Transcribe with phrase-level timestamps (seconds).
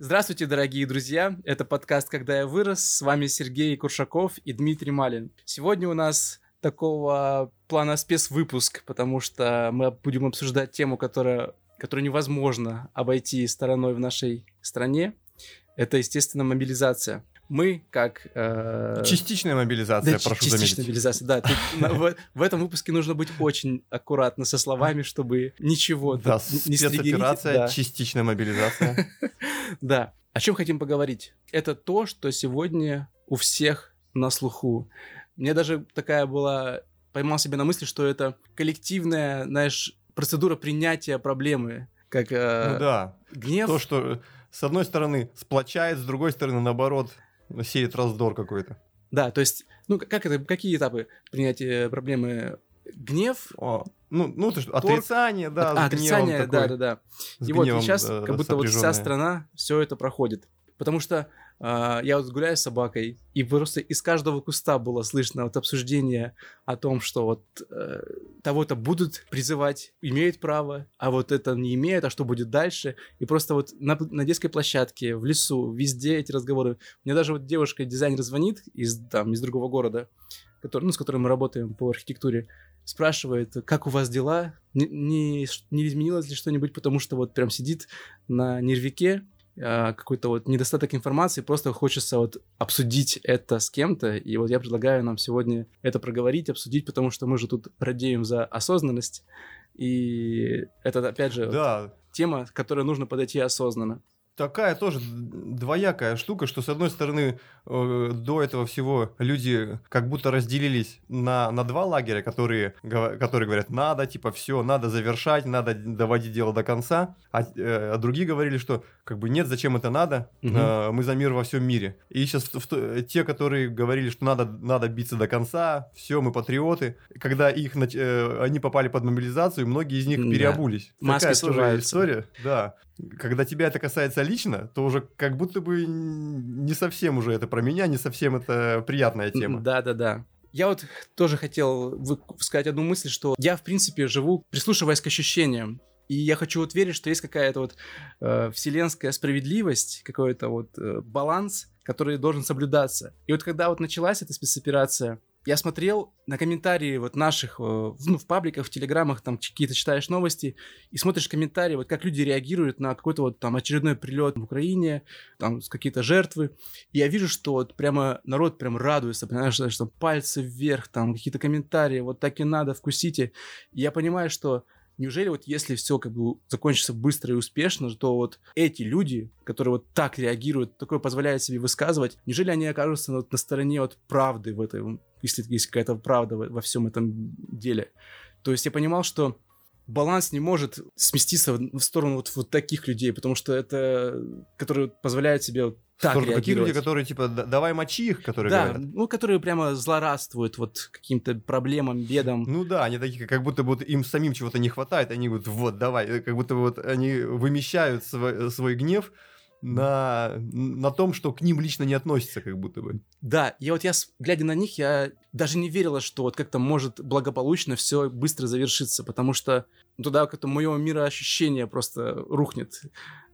[0.00, 1.36] Здравствуйте, дорогие друзья!
[1.42, 2.84] Это подкаст «Когда я вырос».
[2.84, 5.32] С вами Сергей Куршаков и Дмитрий Малин.
[5.44, 12.88] Сегодня у нас такого плана спецвыпуск, потому что мы будем обсуждать тему, которая, которую невозможно
[12.94, 15.14] обойти стороной в нашей стране.
[15.74, 18.26] Это, естественно, мобилизация мы как...
[18.34, 19.02] Э...
[19.04, 20.78] Частичная мобилизация, да, прошу частичная заметить.
[20.78, 21.40] мобилизация, да.
[21.40, 26.76] Тут, в, в этом выпуске нужно быть очень аккуратно со словами, чтобы ничего да, не
[26.76, 27.68] спецоперация, да.
[27.68, 29.08] частичная мобилизация.
[29.82, 30.14] Да.
[30.32, 31.34] О чем хотим поговорить?
[31.52, 34.88] Это то, что сегодня у всех на слуху.
[35.36, 36.80] Мне даже такая была...
[37.12, 41.88] Поймал себя на мысли, что это коллективная, знаешь, процедура принятия проблемы.
[42.08, 43.16] Как, э, ну да.
[43.32, 43.66] Гнев.
[43.66, 47.10] То, что с одной стороны сплочает, с другой стороны, наоборот,
[47.62, 48.76] сеет раздор какой-то.
[49.10, 52.58] Да, то есть, ну, как это, какие этапы принятия проблемы?
[52.94, 53.52] Гнев?
[53.58, 56.98] О, ну, ну, ты что, отрицание, да, а, отрицание, да, да, да.
[57.46, 60.48] И вот сейчас как будто вот вся страна все это проходит.
[60.78, 61.28] Потому что
[61.60, 66.76] я вот гуляю с собакой, и просто из каждого куста было слышно вот обсуждение о
[66.76, 72.10] том, что вот uh, того-то будут призывать, имеют право, а вот это не имеют, а
[72.10, 72.94] что будет дальше.
[73.18, 76.78] И просто вот на, на детской площадке, в лесу, везде эти разговоры.
[77.04, 80.08] Мне даже вот девушка, дизайнер звонит из, там, из другого города,
[80.62, 82.46] который, ну, с которым мы работаем по архитектуре,
[82.84, 87.50] спрашивает, как у вас дела, не, не, не изменилось ли что-нибудь, потому что вот прям
[87.50, 87.88] сидит
[88.28, 94.36] на нервике, а, какой-то вот недостаток информации, просто хочется вот обсудить это с кем-то, и
[94.36, 98.44] вот я предлагаю нам сегодня это проговорить, обсудить, потому что мы же тут радеем за
[98.44, 99.24] осознанность,
[99.74, 101.82] и это, опять же, да.
[101.82, 104.02] вот тема, к которой нужно подойти осознанно
[104.38, 110.30] такая тоже двоякая штука, что с одной стороны э, до этого всего люди как будто
[110.30, 116.32] разделились на, на два лагеря, которые, которые говорят, надо, типа, все, надо завершать, надо доводить
[116.32, 120.30] дело до конца, а, э, а другие говорили, что как бы нет, зачем это надо,
[120.42, 120.56] угу.
[120.56, 121.98] э, мы за мир во всем мире.
[122.08, 126.30] И сейчас в, в, те, которые говорили, что надо, надо биться до конца, все, мы
[126.30, 130.30] патриоты, когда их, э, они попали под мобилизацию, многие из них да.
[130.30, 130.94] переобулись.
[131.00, 132.76] Маски Такая тоже история, да
[133.18, 137.62] когда тебя это касается лично, то уже как будто бы не совсем уже это про
[137.62, 139.60] меня, не совсем это приятная тема.
[139.60, 140.24] Да-да-да.
[140.52, 142.02] Я вот тоже хотел
[142.38, 145.80] сказать одну мысль, что я, в принципе, живу, прислушиваясь к ощущениям.
[146.08, 147.76] И я хочу вот верить, что есть какая-то вот
[148.20, 153.14] э, вселенская справедливость, какой-то вот э, баланс, который должен соблюдаться.
[153.26, 158.18] И вот когда вот началась эта спецоперация, я смотрел на комментарии вот наших, э, ну,
[158.18, 160.56] в пабликах, в телеграмах, там какие-то читаешь новости,
[160.90, 165.04] и смотришь комментарии, вот как люди реагируют на какой-то вот там очередной прилет в Украине,
[165.38, 166.50] там какие-то жертвы,
[166.92, 171.38] и я вижу, что вот прямо народ прям радуется, понимаешь, что пальцы вверх, там какие-то
[171.38, 173.32] комментарии, вот так и надо, вкусите.
[173.72, 174.64] И я понимаю, что
[174.98, 179.72] Неужели вот если все как бы закончится быстро и успешно, то вот эти люди, которые
[179.72, 184.54] вот так реагируют, такое позволяют себе высказывать, неужели они окажутся вот на стороне вот правды
[184.54, 187.92] в этом, если есть какая-то правда во, во всем этом деле?
[188.42, 189.38] То есть я понимал, что
[189.86, 194.22] баланс не может сместиться в сторону вот, вот таких людей, потому что это,
[194.56, 198.68] которые позволяют себе вот так Сторону такие люди, которые типа давай мочи их, которые да,
[198.68, 198.88] говорят.
[198.94, 202.44] ну которые прямо злорадствуют вот каким-то проблемам, бедам.
[202.46, 205.78] Ну да, они такие, как будто вот им самим чего-то не хватает, они вот вот
[205.78, 209.12] давай, как будто вот они вымещают свой, свой гнев
[209.62, 213.00] на, на том, что к ним лично не относится, как будто бы.
[213.20, 217.00] Да, и вот я, глядя на них, я даже не верила, что вот как-то может
[217.00, 219.66] благополучно все быстро завершиться, потому что
[220.02, 222.82] туда как-то мое мироощущение просто рухнет.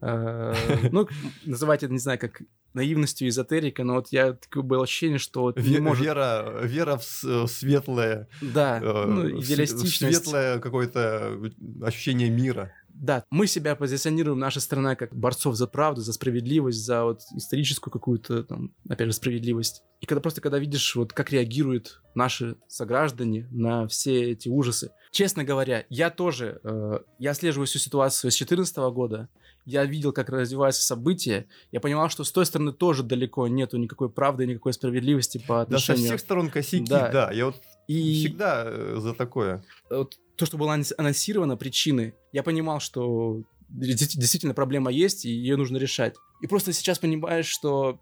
[0.00, 0.54] Э,
[0.92, 1.08] ну,
[1.44, 2.42] называть это, не знаю, как
[2.74, 6.04] наивностью эзотерика, но вот я такое было ощущение, что вот не может...
[6.04, 8.28] Вера, вера в светлое.
[8.42, 10.16] Да, э, ну, идеалистичность.
[10.16, 11.38] Светлое какое-то
[11.82, 12.72] ощущение мира.
[12.94, 17.92] Да, мы себя позиционируем, наша страна, как борцов за правду, за справедливость, за вот историческую
[17.92, 19.82] какую-то, там, опять же, справедливость.
[20.00, 24.92] И когда просто, когда видишь, вот как реагируют наши сограждане на все эти ужасы.
[25.10, 29.28] Честно говоря, я тоже, э, я отслеживаю всю ситуацию с 2014 года,
[29.64, 34.10] я видел, как развиваются события, я понимал, что с той стороны тоже далеко нету никакой
[34.10, 36.02] правды, никакой справедливости по отношению...
[36.02, 37.10] Да, со всех сторон косяки, да.
[37.10, 37.32] да.
[37.32, 37.56] Я вот
[37.86, 38.14] и...
[38.20, 39.64] всегда э, за такое.
[39.90, 45.76] Вот то, что было анонсировано, причины, я понимал, что действительно проблема есть, и ее нужно
[45.76, 46.14] решать.
[46.40, 48.00] И просто сейчас понимаешь, что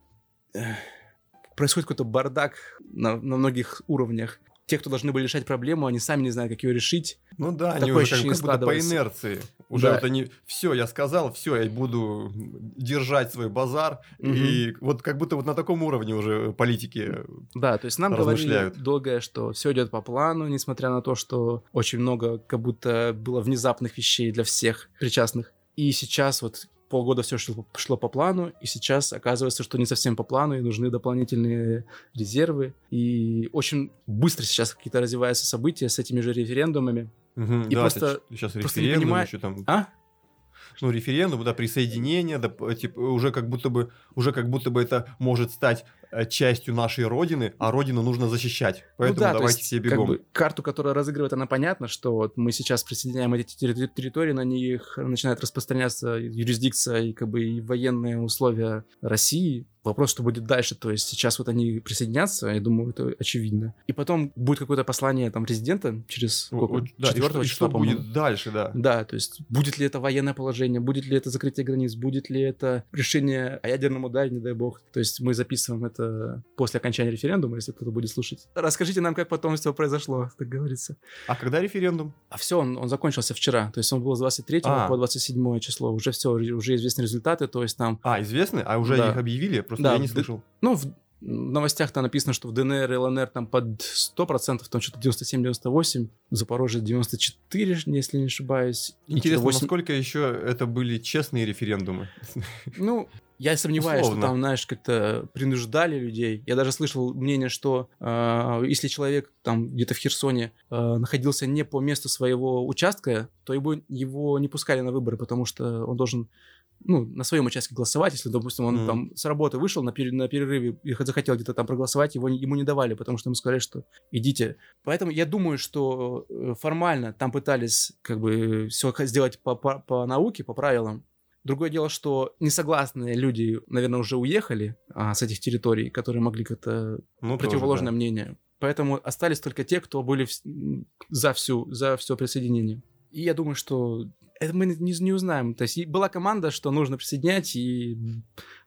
[1.56, 4.40] происходит какой-то бардак на, на многих уровнях
[4.72, 7.19] те, кто должны были решать проблему, они сами не знают, как ее решить.
[7.36, 9.42] Ну да, Такое они уже как, как будто по инерции.
[9.69, 9.92] Уже да.
[9.92, 13.98] вот они, все, я сказал, все, я буду держать свой базар.
[14.19, 14.32] Угу.
[14.32, 17.19] И вот как будто вот на таком уровне уже политики
[17.54, 21.64] Да, то есть нам говорили долгое, что все идет по плану, несмотря на то, что
[21.74, 25.52] очень много как будто было внезапных вещей для всех причастных.
[25.76, 30.14] И сейчас вот полгода все шло, шло по плану, и сейчас оказывается, что не совсем
[30.14, 31.84] по плану, и нужны дополнительные
[32.14, 32.74] резервы.
[32.90, 37.10] И очень быстро сейчас какие-то развиваются события с этими же референдумами.
[37.34, 39.86] Мгм, И да, просто- сейчас просто не референдум понимаю- еще там, А?
[40.82, 45.06] ну референдум, да, присоединение, да, типа уже как будто бы, уже как будто бы это
[45.18, 45.84] может стать
[46.28, 50.06] частью нашей родины, а родину нужно защищать, поэтому ну да, давайте есть, все как бегом.
[50.06, 54.44] бы, карту, которая разыгрывает, она понятна, что вот мы сейчас присоединяем эти терри- территории, на
[54.44, 59.66] них начинает распространяться юрисдикция и как бы и военные условия России.
[59.84, 60.76] Вопрос, что будет дальше.
[60.76, 63.74] То есть сейчас вот они присоединятся, я думаю, это очевидно.
[63.88, 66.86] И потом будет какое-то послание там президента через сколько?
[66.98, 68.70] да, и 4 что, числа, что будет дальше, да.
[68.74, 72.40] Да, то есть будет ли это военное положение, будет ли это закрытие границ, будет ли
[72.40, 74.80] это решение о ядерном ударе, не дай бог.
[74.92, 76.01] То есть мы записываем это
[76.56, 78.49] после окончания референдума, если кто-то будет слушать.
[78.54, 80.96] Расскажите нам, как потом все произошло, так говорится.
[81.26, 82.14] А когда референдум?
[82.31, 83.70] А все, он, он закончился вчера.
[83.72, 84.88] То есть он был с 23 А.
[84.88, 85.93] по 27 число.
[85.93, 87.46] Уже все, уже известны результаты.
[87.49, 88.60] То есть там, А, известны?
[88.60, 89.10] А уже Да.
[89.10, 89.60] их объявили?
[89.60, 90.43] Просто Да, я не д- слышал.
[90.60, 90.84] ну, в
[91.25, 96.81] новостях там написано, что в ДНР и ЛНР там под 100%, там что-то 97-98, Запорожье
[96.81, 98.96] 94, если не ошибаюсь.
[99.06, 102.08] Интересно, что-то 8 насколько еще это были честные референдумы?
[102.76, 103.08] Ну,
[103.38, 104.23] я сомневаюсь, Условно.
[104.23, 106.43] что там, знаешь, как-то принуждали людей.
[106.46, 111.64] Я даже слышал мнение, что э, если человек там где-то в Херсоне э, находился не
[111.64, 116.29] по месту своего участка, то его, его не пускали на выборы, потому что он должен
[116.84, 118.87] ну, на своем участке голосовать, если, допустим, он Мгм.
[118.87, 122.56] там с работы вышел на, пере- на перерыве и захотел где-то там проголосовать, его, ему
[122.56, 124.56] не давали, потому что ему сказали, что идите.
[124.84, 130.06] Поэтому я думаю, что э, формально там пытались как бы все сделать по, по, по
[130.06, 131.05] науке, по правилам.
[131.44, 137.00] Другое дело, что несогласные люди, наверное, уже уехали а, с этих территорий, которые могли как-то
[137.20, 138.36] Ну, противоположное тоже, мнение.
[138.60, 142.80] Поэтому остались только те, кто были м, за всю, за все присоединение.
[143.10, 144.06] И я думаю, что
[144.38, 145.54] это мы не, не узнаем.
[145.54, 147.98] То есть была команда, что нужно присоединять, и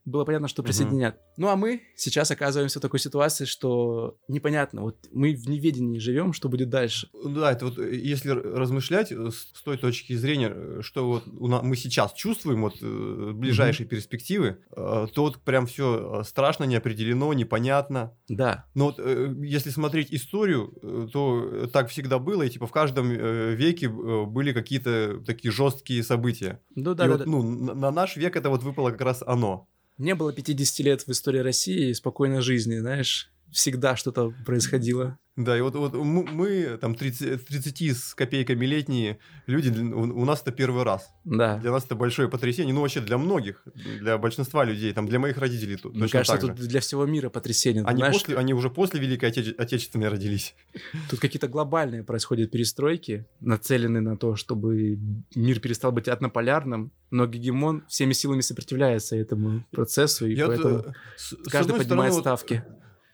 [0.05, 1.19] было понятно, что присоединят.
[1.37, 4.81] Ну а мы сейчас оказываемся в такой ситуации, что непонятно.
[4.81, 7.09] Вот мы в неведении живем, что будет дальше.
[7.23, 7.45] да.
[7.45, 11.75] Да, это вот э, если размышлять э, с той точки зрения, э, что вот мы
[11.75, 18.17] сейчас чувствуем вот ближайшие перспективы, э, то вот прям все страшно, не определено, непонятно.
[18.27, 18.99] Да, Но вот
[19.43, 25.51] если смотреть историю, то так всегда было, и типа в каждом веке были какие-то такие
[25.51, 26.61] жесткие события.
[26.75, 27.25] ну и да, да, вот, да.
[27.27, 27.43] ну,
[27.75, 29.67] на наш век это вот выпало как раз оно.
[29.97, 33.31] Не было 50 лет в истории России спокойной жизни, знаешь.
[33.51, 35.17] Всегда что-то происходило.
[35.37, 40.25] Да, и вот, вот мы, мы, там 30, 30 с копейками летние люди, у, у
[40.25, 41.09] нас это первый раз.
[41.25, 41.57] Да.
[41.57, 43.61] Для нас это большое потрясение, ну вообще для многих,
[43.99, 47.83] для большинства людей, там для моих родителей то- Мне кажется, тут для всего мира потрясение.
[47.83, 50.55] Они, знаешь, после, они уже после Великой Отече- Отечественной родились.
[51.09, 54.97] Тут какие-то глобальные происходят перестройки, нацеленные на то, чтобы
[55.35, 60.77] мир перестал быть однополярным, но гегемон всеми силами сопротивляется этому процессу, и Я вот, поэтому
[60.79, 62.63] э, каждый поднимает стороны, вот, ставки.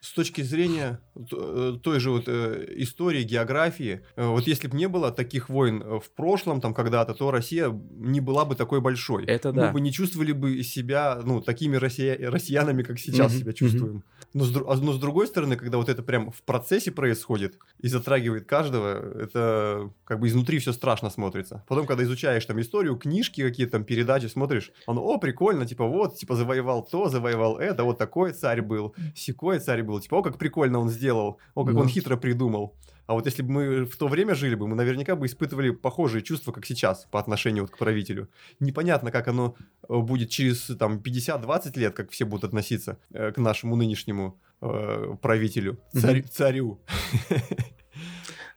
[0.02, 4.88] С точки зрения э, той же вот э, истории, географии, э, вот если бы не
[4.88, 9.26] было таких войн в прошлом, там когда-то, то Россия не была бы такой большой.
[9.26, 9.68] Это да.
[9.68, 14.04] Мы бы не чувствовали бы себя, ну, такими россия- россиянами, как сейчас Мгм, себя чувствуем.
[14.34, 17.88] Но с, а- но с другой стороны, когда вот это прям в процессе происходит и
[17.88, 21.64] затрагивает каждого, это как бы изнутри все страшно смотрится.
[21.68, 26.16] Потом, когда изучаешь там историю, книжки какие-то там, передачи смотришь, оно, о, прикольно, типа вот,
[26.18, 30.38] типа завоевал то, завоевал это, вот такой царь был, секой царь был, типа, о, как
[30.38, 31.82] прикольно он сделал, о, как Да.
[31.82, 32.76] он хитро придумал.
[33.08, 36.22] А вот если бы мы в то время жили бы, мы наверняка бы испытывали похожие
[36.22, 38.30] чувства, как сейчас, по отношению вот к правителю.
[38.60, 39.56] Непонятно, как оно
[39.90, 45.16] э, будет через там 50-20 лет, как все будут относиться э, к нашему нынешнему э,
[45.22, 46.80] правителю, царь- царю.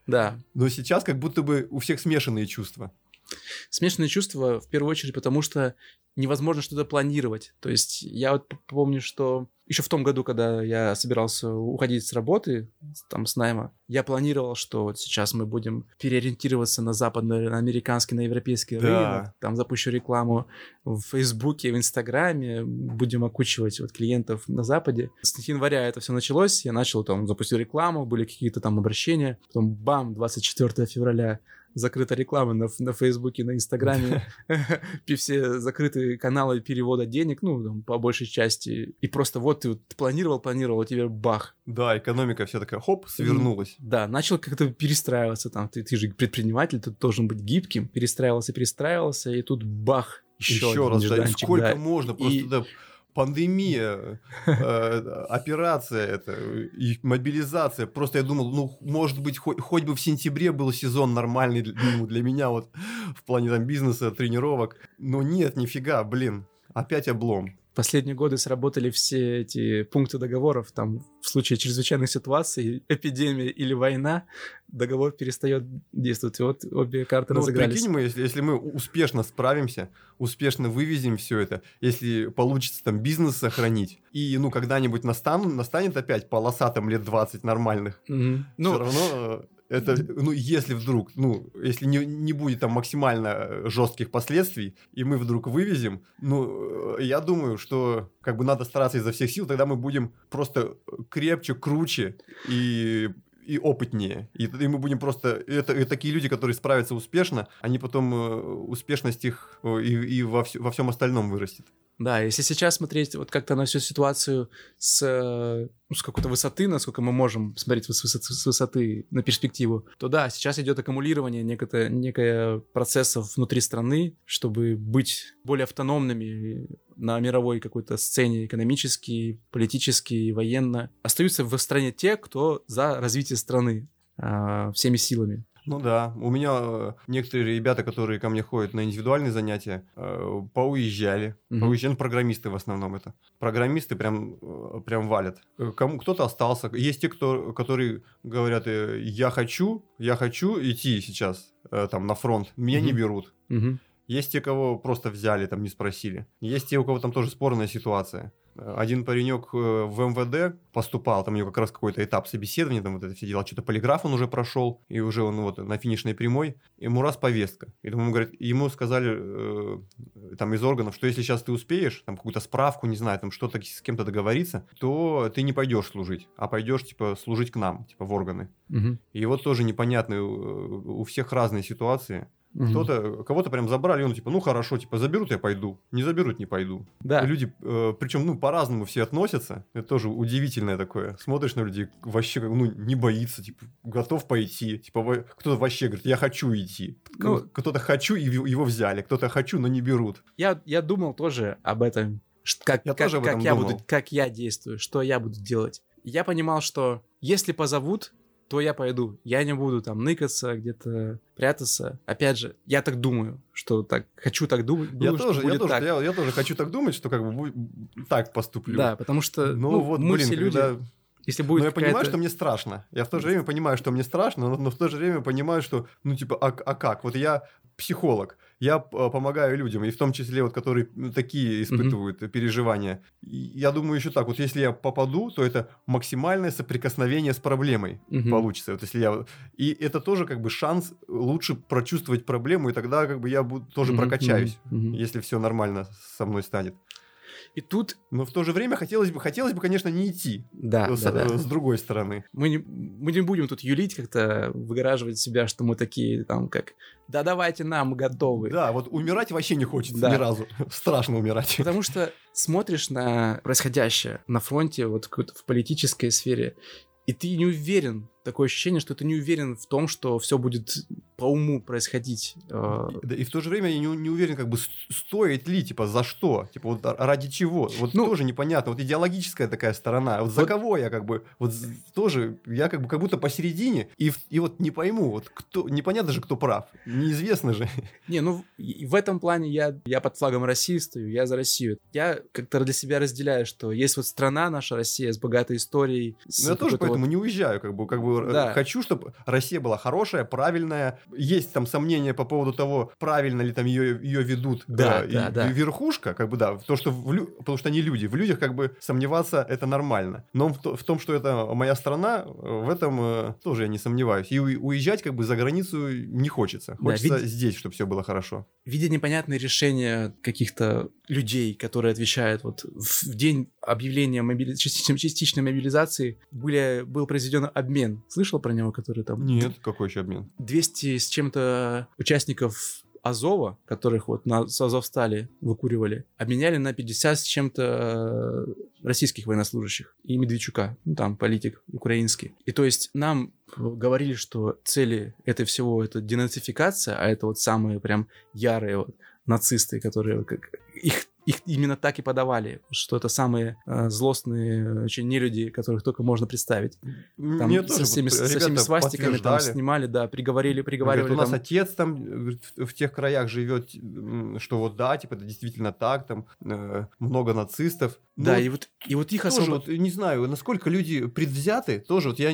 [0.06, 0.38] Да.
[0.52, 2.92] Но сейчас как будто бы у всех смешанные чувства.
[3.70, 5.74] Смешанные чувства, в первую очередь, потому что
[6.14, 7.54] невозможно что-то планировать.
[7.60, 12.12] То есть я вот помню, что еще в том году, когда я собирался уходить с
[12.12, 12.68] работы,
[13.08, 18.14] там, с найма, я планировал, что вот сейчас мы будем переориентироваться на западный, на американский,
[18.14, 18.82] на европейский Да.
[18.86, 20.46] рынок, там запущу рекламу
[20.84, 25.10] в Фейсбуке, в Инстаграме, будем окучивать вот клиентов на Западе.
[25.22, 29.70] С января это все началось, я начал там, запустил рекламу, были какие-то там обращения, потом
[29.74, 31.40] бам, 24 февраля
[31.74, 34.22] закрыта реклама на, на Фейсбуке, на Инстаграме,
[35.16, 38.94] все закрытые каналы перевода денег, ну, по большей части.
[39.00, 41.56] И просто вот ты планировал, планировал, а тебе бах.
[41.66, 43.76] Да, экономика вся такая, хоп, свернулась.
[43.78, 45.68] Да, начал как-то перестраиваться там.
[45.68, 47.88] Ты, ты же предприниматель, ты должен быть гибким.
[47.88, 51.76] Перестраивался, перестраивался, и тут бах, еще, Еще, раз, да, сколько да.
[51.76, 52.64] можно, просто И- да,
[53.14, 57.86] пандемия, э, операция это, и мобилизация.
[57.86, 61.74] Просто я думал, ну, может быть, хоть, хоть бы в сентябре был сезон нормальный для,
[61.96, 62.70] ну, для меня вот
[63.16, 64.76] в плане там бизнеса, тренировок.
[64.98, 71.28] Но нет, нифига, блин, опять облом последние годы сработали все эти пункты договоров, там в
[71.28, 74.24] случае чрезвычайных ситуаций, эпидемия или война,
[74.68, 76.40] договор перестает действовать.
[76.40, 77.74] И вот обе карты ну, разыгрались.
[77.74, 83.36] Прикинь, мы, если, если мы успешно справимся, успешно вывезем все это, если получится там бизнес
[83.36, 88.36] сохранить, и ну когда-нибудь настанут, настанет опять полоса там лет 20 нормальных, mm-hmm.
[88.36, 93.28] все ну, равно э, это, ну, если вдруг, ну, если не, не будет там максимально
[93.28, 98.64] э, жестких последствий, и мы вдруг вывезем, ну, э, я думаю, что как бы надо
[98.64, 100.76] стараться изо всех сил, тогда мы будем просто
[101.08, 102.16] крепче, круче
[102.48, 103.10] и
[103.46, 104.30] и опытнее.
[104.32, 105.28] И, и мы будем просто...
[105.46, 108.36] Это, это такие люди, которые справятся успешно, они потом э,
[108.68, 111.66] успешность их и, и во, вс- во всем остальном вырастет.
[111.98, 116.66] Да, если сейчас смотреть вот как-то на всю ситуацию с, э, ну, с какой-то высоты,
[116.66, 121.44] насколько мы можем смотреть с высоты, с высоты на перспективу, то да, сейчас идет аккумулирование
[121.44, 130.32] некое, некое процессов внутри страны, чтобы быть более автономными на мировой какой-то сцене экономически, политически,
[130.32, 130.90] военно.
[131.02, 135.44] Остаются в стране те, кто за развитие страны э, всеми силами.
[135.66, 140.42] Ну да, у меня э, некоторые ребята, которые ко мне ходят на индивидуальные занятия, э,
[140.52, 141.36] поуезжали.
[141.50, 141.60] Угу.
[141.60, 143.14] Поуезжали, ну, программисты в основном это.
[143.38, 145.38] Программисты прям, э, прям валят.
[145.76, 146.70] Кому, кто-то остался.
[146.74, 152.78] Есть те, кто, которые говорят, я хочу, я хочу идти сейчас там на фронт, меня
[152.78, 152.86] угу.
[152.86, 153.34] не берут.
[153.48, 153.78] Угу.
[154.06, 156.26] Есть те, кого просто взяли, там не спросили.
[156.40, 158.32] Есть те, у кого там тоже спорная ситуация.
[158.56, 162.94] Один паренек э, в МВД поступал, там у него как раз какой-то этап собеседования, там
[162.94, 166.14] вот это все дела, что-то полиграф он уже прошел, и уже он вот на финишной
[166.14, 167.72] прямой, ему раз повестка.
[167.82, 169.78] И ему, говорят, ему сказали э,
[170.38, 173.60] там из органов, что если сейчас ты успеешь, там какую-то справку, не знаю, там что-то
[173.60, 178.04] с кем-то договориться, то ты не пойдешь служить, а пойдешь, типа, служить к нам, типа,
[178.04, 178.48] в органы.
[178.70, 178.98] Угу.
[179.12, 182.28] И вот тоже непонятно, у всех разные ситуации.
[182.54, 182.66] Угу.
[182.68, 186.46] Кто-то, кого-то прям забрали, он типа, ну хорошо, типа заберут, я пойду, не заберут, не
[186.46, 186.86] пойду.
[187.00, 187.20] Да.
[187.20, 191.16] И люди, э, причем, ну по-разному все относятся, это тоже удивительное такое.
[191.18, 196.16] Смотришь на людей, вообще, ну не боится, типа готов пойти, типа кто-то вообще говорит, я
[196.16, 200.22] хочу идти, ну, кто-то хочу и его взяли, кто-то хочу, но не берут.
[200.36, 202.20] Я я думал тоже об этом,
[202.64, 205.40] как я как, тоже об этом как я буду, как я действую, что я буду
[205.40, 205.82] делать.
[206.04, 208.12] Я понимал, что если позовут,
[208.54, 209.18] то я пойду.
[209.24, 211.98] Я не буду там ныкаться, где-то прятаться.
[212.06, 214.90] Опять же, я так думаю, что так хочу так думать.
[214.92, 215.82] Я думаю, тоже, я тоже, так.
[215.82, 217.52] Я, я тоже хочу так думать, что как бы
[218.08, 218.76] так поступлю.
[218.76, 220.56] Да, потому что ну, ну вот, мы блин, все люди.
[220.56, 220.84] Когда...
[221.26, 222.86] Если будет но я понимаю, что мне страшно.
[222.92, 225.20] Я в то же время понимаю, что мне страшно, но, но в то же время
[225.20, 227.02] понимаю, что, ну, типа, а, а как?
[227.02, 227.42] Вот я
[227.76, 232.28] психолог я э, помогаю людям, и в том числе вот, которые такие испытывают mm-hmm.
[232.28, 233.02] переживания.
[233.22, 238.30] Я думаю еще так, вот если я попаду, то это максимальное соприкосновение с проблемой mm-hmm.
[238.30, 238.72] получится.
[238.72, 239.24] Вот если я...
[239.56, 243.66] И это тоже как бы шанс лучше прочувствовать проблему, и тогда как бы я буду,
[243.66, 243.96] тоже mm-hmm.
[243.96, 244.96] прокачаюсь, mm-hmm.
[244.96, 246.74] если все нормально со мной станет.
[247.54, 247.96] И тут...
[248.10, 250.46] Но в то же время хотелось бы, хотелось бы, конечно, не идти.
[250.52, 251.38] Да, с, да, да.
[251.38, 252.24] с другой стороны.
[252.32, 256.74] Мы не, мы не будем тут юлить, как-то выгораживать себя, что мы такие, там, как...
[257.08, 258.50] Да давайте нам, готовы.
[258.50, 260.10] Да, вот умирать вообще не хочется да.
[260.10, 260.46] ни разу.
[260.70, 261.54] Страшно умирать.
[261.58, 266.56] Потому что смотришь на происходящее на фронте, вот в политической сфере,
[267.06, 270.86] и ты не уверен, такое ощущение, что ты не уверен в том, что все будет
[271.16, 272.34] по уму происходить.
[272.50, 272.88] Э.
[273.02, 274.58] Да, и в то же время я не, не уверен, как бы
[274.90, 277.70] стоит ли, типа, за что, типа, вот ради чего.
[277.78, 278.72] Вот ну, тоже непонятно.
[278.72, 280.18] Вот идеологическая такая сторона.
[280.20, 281.52] Вот, вот за кого я как бы, вот
[281.94, 286.12] тоже, я как бы как будто посередине, и, и вот не пойму, вот кто, непонятно
[286.12, 286.66] же, кто прав.
[286.86, 287.68] Неизвестно же.
[288.08, 291.78] Не, ну, в этом плане я, я под флагом России стою, я за Россию.
[291.92, 296.16] Я как-то для себя разделяю, что есть вот страна наша Россия с богатой историей.
[296.42, 297.10] Ну, я тоже поэтому вот...
[297.10, 298.52] не уезжаю, как бы, как бы да.
[298.52, 300.98] хочу, чтобы Россия была хорошая, правильная.
[301.16, 305.30] Есть там сомнения по поводу того, правильно ли там ее, ее ведут да, э, да,
[305.30, 305.46] да.
[305.48, 308.06] верхушка, как бы да, то, что в, потому что они люди.
[308.06, 310.24] В людях как бы сомневаться это нормально.
[310.32, 314.28] Но в, в том, что это моя страна, в этом э, тоже я не сомневаюсь.
[314.30, 316.76] И уезжать как бы за границу не хочется.
[316.76, 317.28] Хочется да, вид...
[317.28, 318.46] здесь, чтобы все было хорошо.
[318.64, 324.54] Видя непонятные решения каких-то людей, которые отвечают вот в день объявления мобили...
[324.54, 328.02] частичной мобилизации были, был произведен обмен.
[328.08, 329.24] Слышал про него, который там...
[329.24, 330.30] Нет, какой еще обмен?
[330.38, 337.22] 200 с чем-то участников Азова, которых вот на с Азовстали выкуривали, обменяли на 50 с
[337.22, 342.34] чем-то э, российских военнослужащих и Медведчука, ну там политик украинский.
[342.46, 347.78] И то есть нам говорили, что цели это всего это денацификация, а это вот самые
[347.78, 348.96] прям ярые вот
[349.26, 350.24] нацисты, которые
[350.74, 356.02] их их именно так и подавали, что это самые э, злостные очень нелюди, которых только
[356.02, 356.78] можно представить.
[356.80, 361.14] Там Мне со тоже всеми, со всеми свастиками там снимали, да, приговорили, приговаривали.
[361.14, 361.40] Говорит, у нас там.
[361.40, 363.70] отец там в в тех краях живет,
[364.38, 367.98] что вот да, типа это действительно так, там э, много нацистов.
[368.16, 369.54] Да, Ну, и вот, и вот их тоже особо...
[369.56, 372.32] вот, не знаю, насколько люди предвзяты, тоже вот я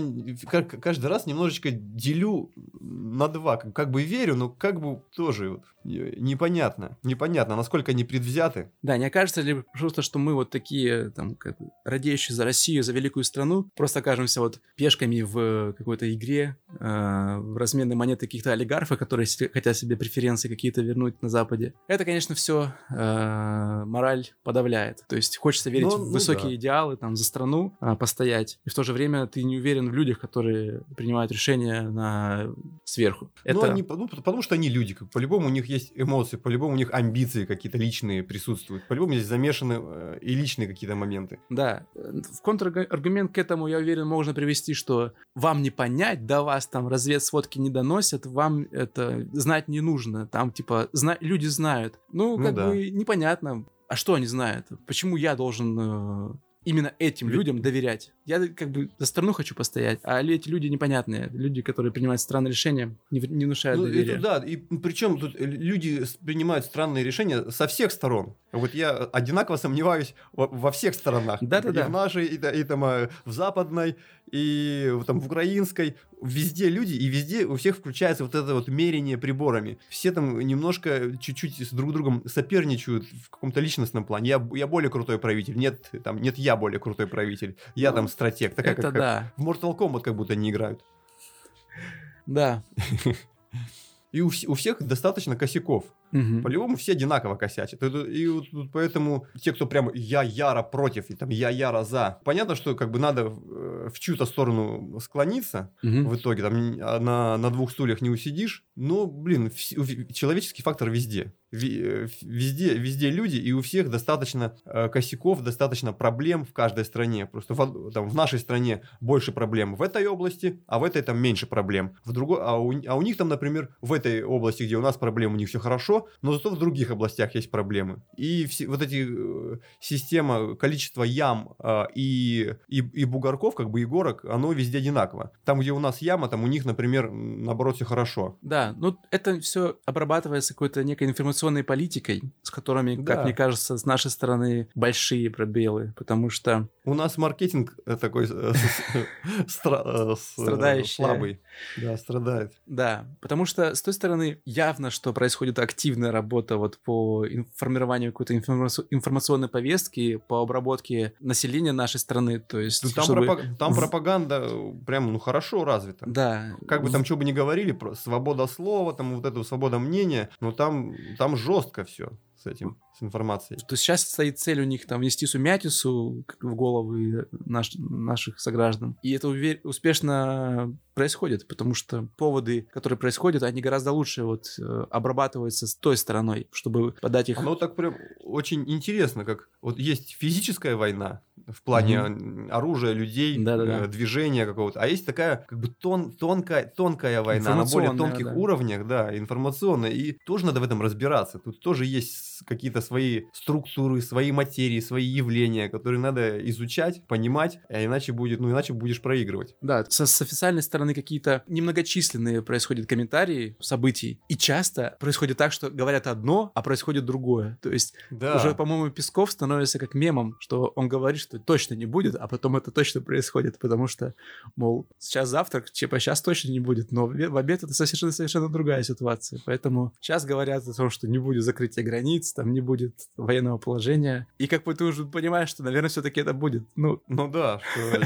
[0.51, 6.99] каждый раз немножечко делю на два, как, бы верю, но как бы тоже э, непонятно,
[7.03, 8.71] непонятно, насколько они предвзяты.
[8.83, 12.93] Да, не окажется ли просто, что мы вот такие, там, как радеющие за Россию, за
[12.93, 18.99] великую страну, просто окажемся вот пешками в какой-то игре, э, в разменной монеты каких-то олигархов,
[18.99, 21.75] которые хотят себе преференции какие-то вернуть на Западе.
[21.89, 25.05] Это, конечно, все мораль подавляет.
[25.09, 26.55] То есть хочется верить Ну, в ну высокие да.
[26.55, 29.95] идеалы, там, за страну а, постоять, и в то же время ты не уверен в
[29.95, 32.53] людях, которые принимают решения на
[32.85, 33.31] сверху.
[33.45, 33.73] Но Это...
[33.73, 37.45] они, ну, потому что они люди, по-любому у них есть эмоции, по-любому у них амбиции
[37.45, 41.39] какие-то личные присутствуют, по-любому здесь замешаны э, и личные какие-то моменты.
[41.51, 46.67] Да, в контраргумент к этому, я уверен, можно привести, что вам не понять, до вас
[46.67, 50.27] там разведсводки не доносят, вам это знать не нужно.
[50.27, 51.99] Там, типа, зна- люди знают.
[52.13, 52.69] Ну, Ну как да.
[52.69, 53.65] бы непонятно.
[53.89, 54.67] А что они знают?
[54.87, 56.33] Почему я должен э,
[56.65, 58.13] именно этим Лю- людям доверять?
[58.27, 61.29] Я как бы за страну хочу постоять, а эти люди непонятные.
[61.33, 64.13] Люди, которые принимают странные решения, не, не внушают Ну, доверия.
[64.15, 68.35] это да, и причем тут э, люди принимают странные решения со всех сторон.
[68.53, 71.39] Вот я одинаково сомневаюсь во, во всех сторонах.
[71.41, 71.83] Да-да-да.
[71.83, 73.97] И в нашей, и, та- и там э, в западной,
[74.33, 75.97] и там в украинской.
[76.23, 79.79] Везде люди, и везде у всех включается вот это вот мерение приборами.
[79.89, 84.31] Все там немножко, чуть-чуть с друг другом соперничают в каком-то личностном плане.
[84.31, 85.57] Я, я более крутой правитель.
[85.57, 87.57] Нет, там, нет, я более крутой правитель.
[87.75, 88.55] Я Ну, там стратег.
[88.55, 90.85] Такая, это как, как да, в Mortal Kombat как будто не играют.
[92.27, 92.63] да.
[94.13, 95.85] И у, у всех достаточно косяков.
[96.13, 96.43] Мгм.
[96.43, 97.83] По-любому все одинаково косячат.
[97.83, 102.19] И тут поэтому те, кто прямо я яро против, и там я яро за.
[102.25, 105.73] Понятно, что как бы надо э, в чью-то сторону склониться.
[105.83, 106.09] Мгм.
[106.09, 108.65] В итоге там а на, на двух стульях не усидишь.
[108.77, 111.33] Но, блин, у- человеческий фактор везде.
[111.53, 117.27] Э, Везде, везде люди, и у всех достаточно э, косяков, достаточно проблем в каждой стране.
[117.27, 121.19] Просто в, там, в нашей стране больше проблем в этой области, а в этой там
[121.19, 121.97] меньше проблем.
[122.05, 124.97] В другой, а, у, а у них там, например, в этой области, где у нас
[124.97, 128.03] проблем, у них все хорошо, но зато в других областях есть проблемы.
[128.17, 133.81] И все, вот эти э, система, количество ям э, и, и, и бугорков, как бы
[133.81, 135.33] и горок, оно везде одинаково.
[135.45, 138.39] Там, где у нас яма, там у них, например, наоборот, все хорошо.
[138.43, 143.15] Да, ну это все обрабатывается какой-то некой информационной политикой, с которыми, Да.
[143.15, 148.27] как мне кажется, с нашей стороны большие пробелы, потому что У нас маркетинг э, такой
[148.31, 150.95] э, э, Страдающий.
[150.95, 151.41] слабый.
[151.77, 152.53] Да, страдает.
[152.67, 158.35] Да, потому что с той стороны явно, что происходит активная работа вот по формированию какой-то
[158.35, 163.73] информаци- информационной повестки, по обработке населения нашей страны, то есть Ну, Там, чтобы- пропаг- там
[163.75, 164.49] в- пропаганда
[164.87, 166.07] прям ну хорошо развита.
[166.09, 166.57] Да.
[166.67, 170.31] Как бы там что бы ни говорили, про свобода слова, там вот эта свобода мнения,
[170.41, 172.11] но там, там жестко все
[172.41, 173.59] с этим, с информацией.
[173.61, 178.97] То есть сейчас стоит цель у них там внести сумятицу в головы наш- наших сограждан.
[179.03, 184.85] И это уве- успешно происходит, потому что поводы, которые происходят, они гораздо лучше вот э,
[184.91, 187.39] обрабатываются с той стороной, чтобы подать их...
[187.39, 193.43] Оно так прям очень интересно, как вот есть физическая война в плане м, оружия, людей,
[193.43, 193.85] Да-да-да.
[193.85, 198.27] э, движения какого-то, а есть такая как бы тон, тонкая, тонкая война на более тонких
[198.27, 198.33] да.
[198.35, 201.39] уровнях, да, информационная, и тоже надо в этом разбираться.
[201.39, 207.85] Тут тоже есть какие-то свои структуры, свои материи, свои явления, которые надо изучать, понимать, а
[207.85, 209.57] иначе будет, ну иначе будешь проигрывать.
[209.61, 215.71] Да, со- с официальной стороны какие-то немногочисленные происходят комментарии событий, и часто происходит так, что
[215.71, 217.59] говорят одно, а происходит другое.
[217.63, 218.37] То есть Да.
[218.37, 222.57] уже, по-моему, Песков становится как мемом, что он говорит, что точно не будет, а потом
[222.57, 224.15] это точно происходит, потому что,
[224.57, 228.13] мол, сейчас завтрак, типа сейчас точно не будет, но в обе- в обед это совершенно,
[228.13, 229.41] совершенно другая ситуация.
[229.47, 234.27] Поэтому сейчас говорят о том, что не будет закрытия границ, там не будет военного положения.
[234.39, 236.63] И как бы ты уже понимаешь, что, наверное, все-таки это будет.
[236.77, 237.99] Ну, Ну да, что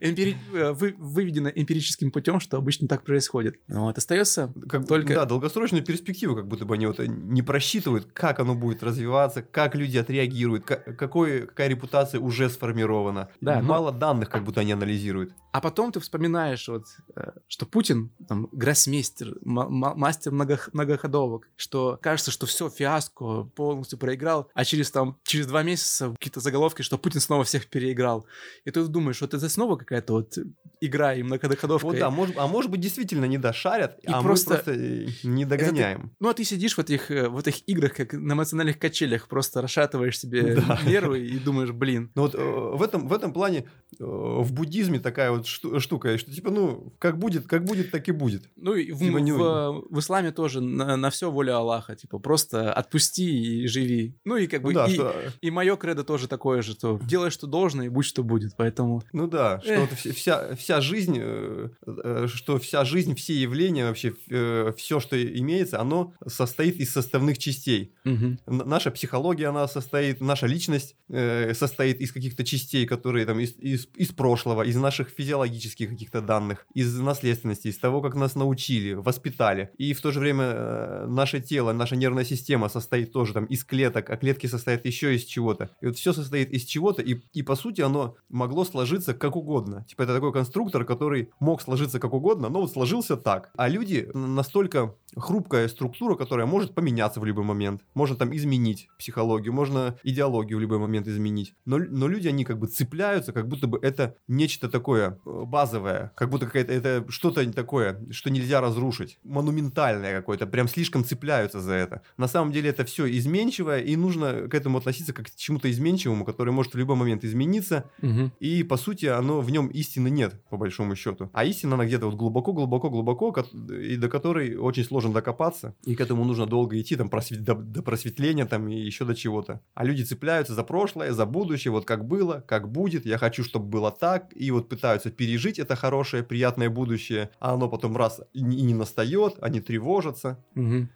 [0.00, 3.56] эмпири- э, вы- выведено эмпирическим путем, что обычно так происходит.
[3.68, 8.40] Вот, остается как, Только- да, долгосрочную перспективу, как будто бы они вот не просчитывают, как
[8.40, 13.28] оно будет развиваться, как люди отреагируют, ка- какой, какая репутация уже сформирована.
[13.40, 15.32] Да, ну- Мало данных, как будто они анализируют.
[15.52, 22.30] А потом ты вспоминаешь, вот, э, что Путин, там, гроссмейстер, мастер много, многоходовок, что кажется,
[22.30, 27.20] что все, фиаско, полностью проиграл, а через там, через два месяца какие-то заголовки, что Путин
[27.20, 28.26] снова всех переиграл.
[28.64, 30.38] И ты думаешь, вот это снова какая-то вот
[30.80, 31.84] игра и многоходовка.
[31.84, 35.06] Вот да, может, а может быть действительно не дошарят, и а просто, мы просто э,
[35.22, 36.08] не догоняем.
[36.08, 39.28] Ты, ну а ты сидишь в этих, э, в этих играх, как на эмоциональных качелях,
[39.28, 40.80] просто расшатываешь себе да.
[40.86, 42.10] нервы и думаешь, блин.
[42.14, 46.50] Ну вот в этом, в этом плане в буддизме такая вот вот штука, что типа,
[46.50, 48.48] ну, как будет, как будет, так и будет.
[48.56, 52.18] Ну, и в, типа, в, в, в исламе тоже на, на все воля Аллаха, типа,
[52.18, 54.14] просто отпусти и живи.
[54.24, 55.14] Ну, и как бы, ну, да, и, что...
[55.40, 59.02] и мое кредо тоже такое же, то делай, что должно, и будь, что будет, поэтому...
[59.12, 64.14] Ну да, что вот вся, вся жизнь, э, э, что вся жизнь, все явления, вообще
[64.30, 67.92] э, все, что имеется, оно состоит из составных частей.
[68.04, 68.64] Угу.
[68.64, 74.08] Наша психология, она состоит, наша личность состоит из каких-то частей, которые там из, из, из
[74.12, 79.70] прошлого, из наших физиологических физиологических каких-то данных, из наследственности, из того, как нас научили, воспитали.
[79.78, 83.64] И в то же время э, наше тело, наша нервная система состоит тоже там из
[83.64, 85.70] клеток, а клетки состоят еще из чего-то.
[85.80, 89.84] И вот все состоит из чего-то, и, и по сути оно могло сложиться как угодно.
[89.88, 93.50] Типа это такой конструктор, который мог сложиться как угодно, но вот сложился так.
[93.56, 97.82] А люди настолько хрупкая структура, которая может поменяться в любой момент.
[97.94, 101.54] Можно там изменить психологию, можно идеологию в любой момент изменить.
[101.64, 106.30] Но, но люди, они как бы цепляются, как будто бы это нечто такое базовое, как
[106.30, 109.18] будто какое-то это что-то такое, что нельзя разрушить.
[109.22, 112.02] Монументальное какое-то, прям слишком цепляются за это.
[112.16, 116.24] На самом деле это все изменчивое, и нужно к этому относиться как к чему-то изменчивому,
[116.24, 117.90] который может в любой момент измениться.
[118.02, 118.32] Угу.
[118.40, 121.30] И по сути оно в нем истины нет, по большому счету.
[121.32, 123.34] А истина она где-то вот глубоко-глубоко-глубоко,
[123.70, 127.42] и до которой очень сложно сложно докопаться, и к этому нужно долго идти, там, просвет...
[127.42, 129.60] до, до просветления, там, и еще до чего-то.
[129.74, 133.66] А люди цепляются за прошлое, за будущее, вот как было, как будет, я хочу, чтобы
[133.66, 138.42] было так, и вот пытаются пережить это хорошее, приятное будущее, а оно потом раз и
[138.42, 140.44] не настает, они тревожатся.
[140.54, 140.88] Угу.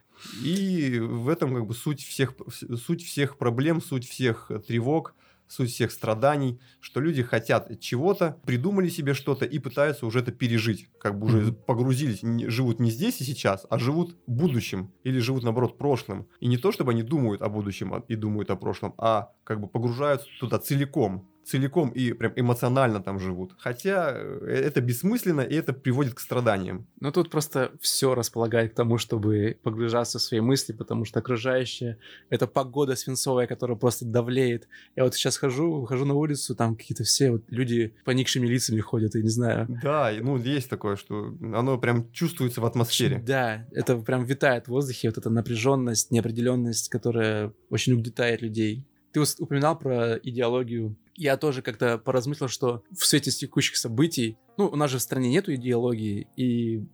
[0.44, 5.14] И в этом как бы суть всех, суть всех проблем, суть всех тревог–
[5.48, 10.88] суть всех страданий, что люди хотят чего-то, придумали себе что-то и пытаются уже это пережить,
[10.98, 15.78] как бы уже погрузились, живут не здесь и сейчас, а живут будущим или живут наоборот
[15.78, 16.26] прошлым.
[16.40, 19.60] И не то, чтобы они думают о будущем а, и думают о прошлом, а как
[19.60, 23.54] бы погружаются туда целиком целиком и прям эмоционально там живут.
[23.58, 26.86] Хотя э, это бессмысленно, и это приводит к страданиям.
[27.00, 31.98] Но тут просто все располагает к тому, чтобы погружаться в свои мысли, потому что окружающее—
[32.30, 34.68] это погода свинцовая, которая просто давлеет.
[34.96, 39.14] Я вот сейчас хожу, хожу на улицу, там какие-то все вот люди поникшими лицами ходят,
[39.14, 39.66] и не знаю.
[39.82, 43.22] Да, ну есть такое, что оно прям чувствуется в атмосфере.
[43.24, 48.84] Да, это прям витает в воздухе, вот эта напряженность, неопределенность, которая очень угнетает людей.
[49.24, 54.76] Ты упоминал про идеологию я тоже как-то поразмыслил, что в свете текущих событий, ну, у
[54.76, 56.84] нас же в стране нету идеологии, и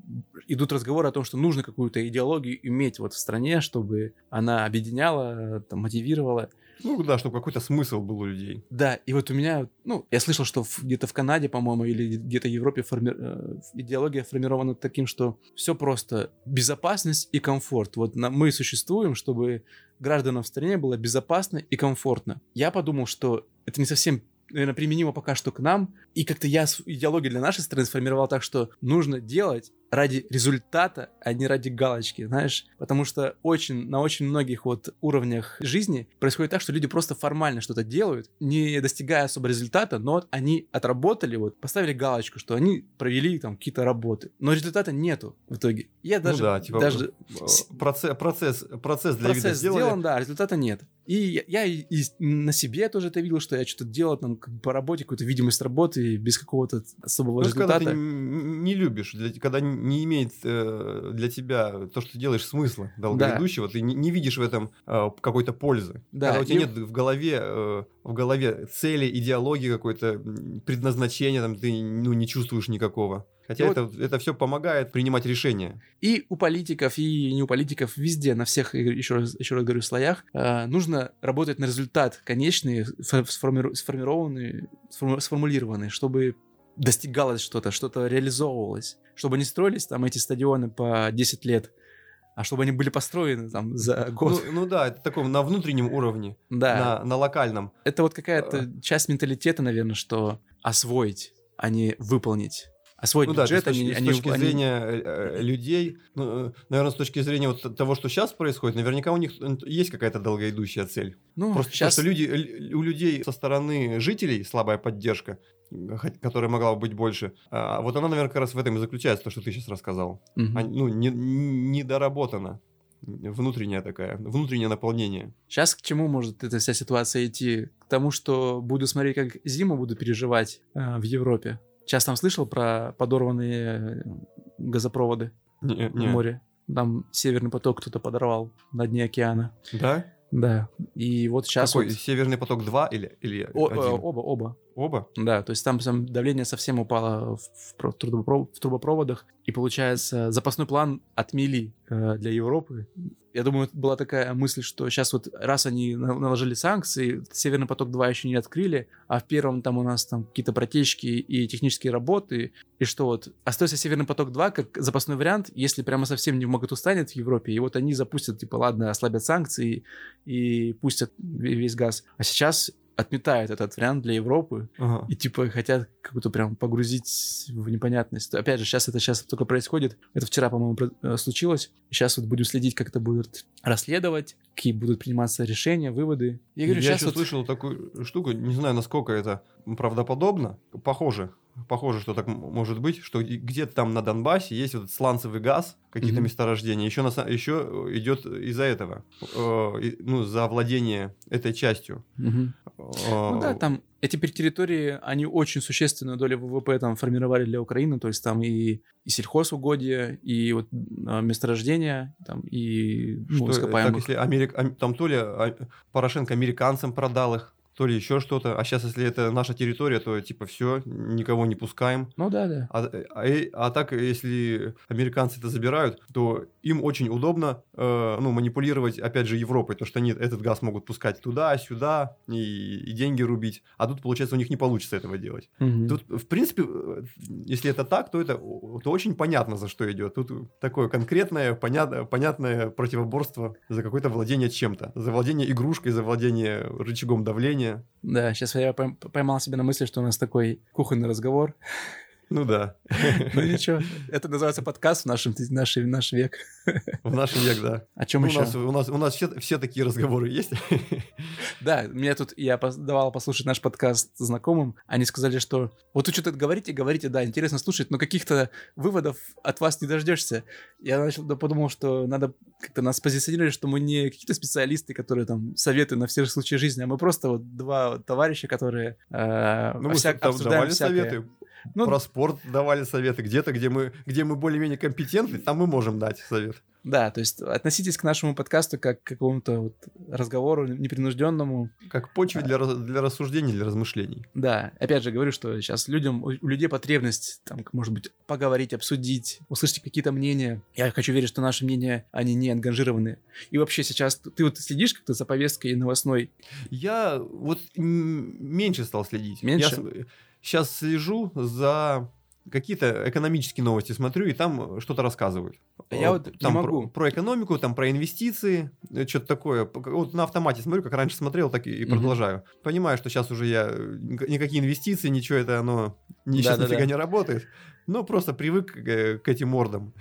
[0.49, 5.61] идут разговоры о том, что нужно какую-то идеологию иметь вот в стране, чтобы она объединяла,
[5.61, 6.51] там, мотивировала.
[6.85, 8.65] Ну да, чтобы какой-то смысл был у людей.
[8.71, 12.49] Да, и вот у меня, ну, я слышал, что где-то в Канаде, по-моему, или где-то
[12.49, 13.13] в Европе форми...
[13.15, 17.97] Э, идеология формирована таким, что все просто безопасность и комфорт.
[17.97, 18.31] Вот на...
[18.31, 19.65] мы существуем, чтобы
[19.99, 22.41] гражданам в стране было безопасно и комфортно.
[22.55, 25.95] Я подумал, что это не совсем наверное, применимо пока что к нам.
[26.15, 31.35] И как-то я идеологию для нашей страны сформировал так, что нужно делать ради результата, а
[31.35, 32.65] не ради галочки, знаешь?
[32.79, 37.61] Потому что очень, на очень многих вот уровнях жизни происходит так, что люди просто формально
[37.61, 43.39] что-то делают, не достигая особо результата, но они отработали, вот, поставили галочку, что они провели
[43.39, 44.31] там какие-то работы.
[44.39, 45.89] Но результата нету в итоге.
[46.03, 46.39] Я ну даже...
[46.39, 47.13] Ну да, типа даже...
[47.79, 50.81] процесс, процесс, процесс для процесс вида сделан, да, результата нет.
[51.05, 54.73] И я, и, и на себе тоже это видел, что я что-то делал там по
[54.73, 57.73] работе, какую-то видимость работы без какого-то особого ну, результата.
[57.73, 62.47] когда ты не любишь, для, когда не имеет э, для тебя то, что ты делаешь,
[62.47, 63.73] смысла долгоидущего, да.
[63.73, 66.03] ты не, не видишь в этом э, какой-то пользы.
[66.13, 66.59] Да, когда у тебя и...
[66.61, 70.19] нет в голове, э, в голове цели, идеологии какой-то,
[70.65, 73.27] предназначения, там, ты ну, не чувствуешь никакого.
[73.47, 73.77] Хотя вот.
[73.77, 75.83] это, это все помогает принимать решения.
[76.01, 79.83] И у политиков, и не у политиков, везде, на всех, еще раз, еще раз говорю,
[79.83, 86.37] слоях, э, нужно работать на результат конечный, сформи- сформированный, сформулированный, чтобы
[86.77, 91.71] достигалось что-то, что-то реализовывалось, чтобы не строились там эти стадионы по 10 лет,
[92.35, 94.43] а чтобы они были построены там за год.
[94.47, 97.01] Ну, ну да, это таком на внутреннем уровне, да.
[97.01, 97.73] на, на локальном.
[97.85, 103.43] Это вот какая-то часть менталитета, наверное, что освоить, а не выполнить А свой Ну да,
[103.43, 103.93] бюджет есть они...
[103.93, 107.95] с они- точки они- зрения э, э, людей, ну, наверное, с точки зрения вот того,
[107.95, 109.33] что сейчас происходит, наверняка у них
[109.67, 111.19] есть какая-то долгоидущая цель.
[111.37, 111.97] Ну, Просто сейчас...
[111.97, 115.39] потому что люди, у людей со стороны жителей слабая поддержка,
[116.21, 117.33] которая могла бы быть больше.
[117.51, 120.21] А вот она, наверное, как раз в этом и заключается, то, что ты сейчас рассказал.
[120.37, 120.59] Мгм.
[120.59, 122.61] А, ну, не, недоработана.
[123.03, 125.35] Внутренняя такая, внутреннее наполнение.
[125.49, 127.69] Сейчас к чему может эта вся ситуация идти?
[127.81, 131.59] К тому, что буду смотреть, как зиму буду переживать э, в Европе.
[131.85, 134.03] Сейчас там слышал про подорванные э,
[134.59, 135.33] газопроводы
[135.63, 136.07] Не, в не.
[136.07, 136.43] море.
[136.73, 139.53] Там Северный поток кто-то подорвал на дне океана.
[139.73, 140.05] Да?
[140.31, 140.69] Да.
[140.95, 141.73] И вот сейчас...
[141.73, 141.91] Какой?
[141.91, 144.01] Северный поток 2 или, или О- э, один?
[144.01, 144.57] оба, оба.
[144.75, 145.09] Оба?
[145.17, 149.53] Да, то есть там, там давление совсем упало в, в про- трубопро- в трубопроводах, и
[149.53, 152.87] получается запасной план отмели э, для Европы.
[153.35, 158.09] Я думаю, была такая мысль, что сейчас вот раз они на- наложили санкции, Северный поток-2
[158.11, 162.53] еще не открыли, а в первом там у нас там какие-то протечки и технические работы,
[162.79, 166.77] и что вот остается Северный поток-2 как запасной вариант, если прямо совсем не в моготу
[166.77, 169.85] станет в Европе, и вот они запустят, типа, ладно, ослабят санкции
[170.25, 172.05] и пустят ве- весь газ.
[172.19, 175.07] А сейчас отметают этот вариант для Европы, Ага.
[175.09, 178.35] и типа хотят как-то прям погрузить в непонятность.
[178.35, 179.97] Опять же, сейчас это сейчас только происходит.
[180.15, 181.71] Это вчера, по-моему, про- э, случилось.
[181.91, 186.41] Сейчас вот будем следить, как это будут расследовать, какие будут приниматься решения, выводы.
[186.55, 187.15] Я говорю, Я сейчас еще вот...
[187.15, 189.43] слышал такую штуку, не знаю, насколько это
[189.77, 190.59] правдоподобно.
[190.85, 191.31] Похоже,
[191.69, 195.77] похоже, что так может быть, что где-то там на Донбассе есть вот этот сланцевый газ,
[195.91, 196.25] какие-то Мгм.
[196.25, 196.87] месторождения.
[196.87, 202.05] Еще, на, еще идет из-за этого, э, ну, за владение этой частью.
[202.17, 202.55] Мгм.
[203.33, 207.99] Ну да, Э, там эти территории, они очень существенную долю ВВП там формировали для Украины,
[208.01, 210.69] то есть там и, и сельхозугодия, и вот
[211.07, 213.97] а, месторождения, там и ну, что, э, так, ископаемых.
[213.97, 215.55] если Америк- ам- там то ли а,
[215.93, 218.59] Порошенко американцам продал их, то ли еще что-то.
[218.59, 222.09] А сейчас, если это наша территория, то типа все, никого не пускаем.
[222.17, 222.69] Ну да, да.
[222.71, 228.99] А, а, а так, если американцы это забирают, то им очень удобно э, ну, манипулировать,
[228.99, 233.23] опять же, Европой, то что они этот газ могут пускать туда, сюда и, и деньги
[233.23, 233.63] рубить.
[233.79, 235.51] А тут, получается, у них не получится этого делать.
[235.59, 235.89] Мгм.
[235.89, 237.03] Тут, в принципе, э,
[237.47, 240.15] если это так, то это то очень понятно, за что идет.
[240.15, 244.93] Тут такое конкретное, понятное, понятное противоборство за какое-то владение чем-то.
[244.95, 247.62] За владение игрушкой, за владение рычагом давления.
[248.03, 251.55] Да, сейчас я пойм- поймал себя на мысли, что у нас такой кухонный разговор.
[252.33, 252.77] Ну да,
[253.35, 256.37] Ну ничего, это называется подкаст в нашем, наш, наш век.
[257.03, 257.85] в наш век, да.
[257.95, 258.41] О чем Ну, у, еще?
[258.41, 260.51] нас, у нас, у нас все, все такие разговоры есть.
[261.61, 266.33] Да, мне тут, я давал послушать наш подкаст знакомым, они сказали, что вот вы что-то
[266.33, 270.45] говорите, говорите, да, интересно слушать, но каких-то выводов от вас не дождешься.
[270.81, 275.27] Я начал, да, подумал, что надо как-то нас позиционировать, что мы не какие-то специалисты, которые
[275.27, 279.89] там советы на все случаи жизни, а мы просто вот два товарища, которые э, Ну,
[279.91, 281.11] мы там обсуждаем давали всякое.
[281.11, 281.29] советы.
[281.75, 283.23] Ну, Про спорт давали советы.
[283.23, 286.57] Где-то, где мы, где мы более-менее компетентны, там мы можем дать совет.
[286.85, 289.77] Да, то есть относитесь к нашему подкасту как к какому-то вот
[290.09, 291.71] разговору непринужденному.
[291.89, 294.27] Как почве для, для рассуждений, для размышлений.
[294.35, 299.39] Да, опять же говорю, что сейчас людям, у людей потребность, там, может быть, поговорить, обсудить,
[299.49, 300.61] услышать какие-то мнения.
[300.75, 303.19] Я хочу верить, что наши мнения, они не ангажированы.
[303.51, 306.31] И вообще сейчас ты вот следишь как-то за повесткой новостной?
[306.71, 309.43] Я вот меньше стал следить.
[309.43, 310.07] Меньше?
[310.43, 312.11] Сейчас слежу за
[312.51, 315.55] какие-то экономические новости смотрю, и там что-то рассказывают.
[315.93, 316.89] Я Э, вот не там про- могу.
[316.89, 319.71] Про, экономику, там про инвестиции, э, что-то такое.
[319.73, 321.99] Вот на автомате смотрю, как раньше смотрел, так и, и Мгм.
[322.01, 322.43] продолжаю.
[322.65, 326.75] Понимаю, что сейчас уже я э, ник- никакие инвестиции, ничего это оно ни, сейчас Да-да-да.
[326.75, 327.47] нифига не работает.
[327.87, 329.93] Но просто привык к, к этим мордам.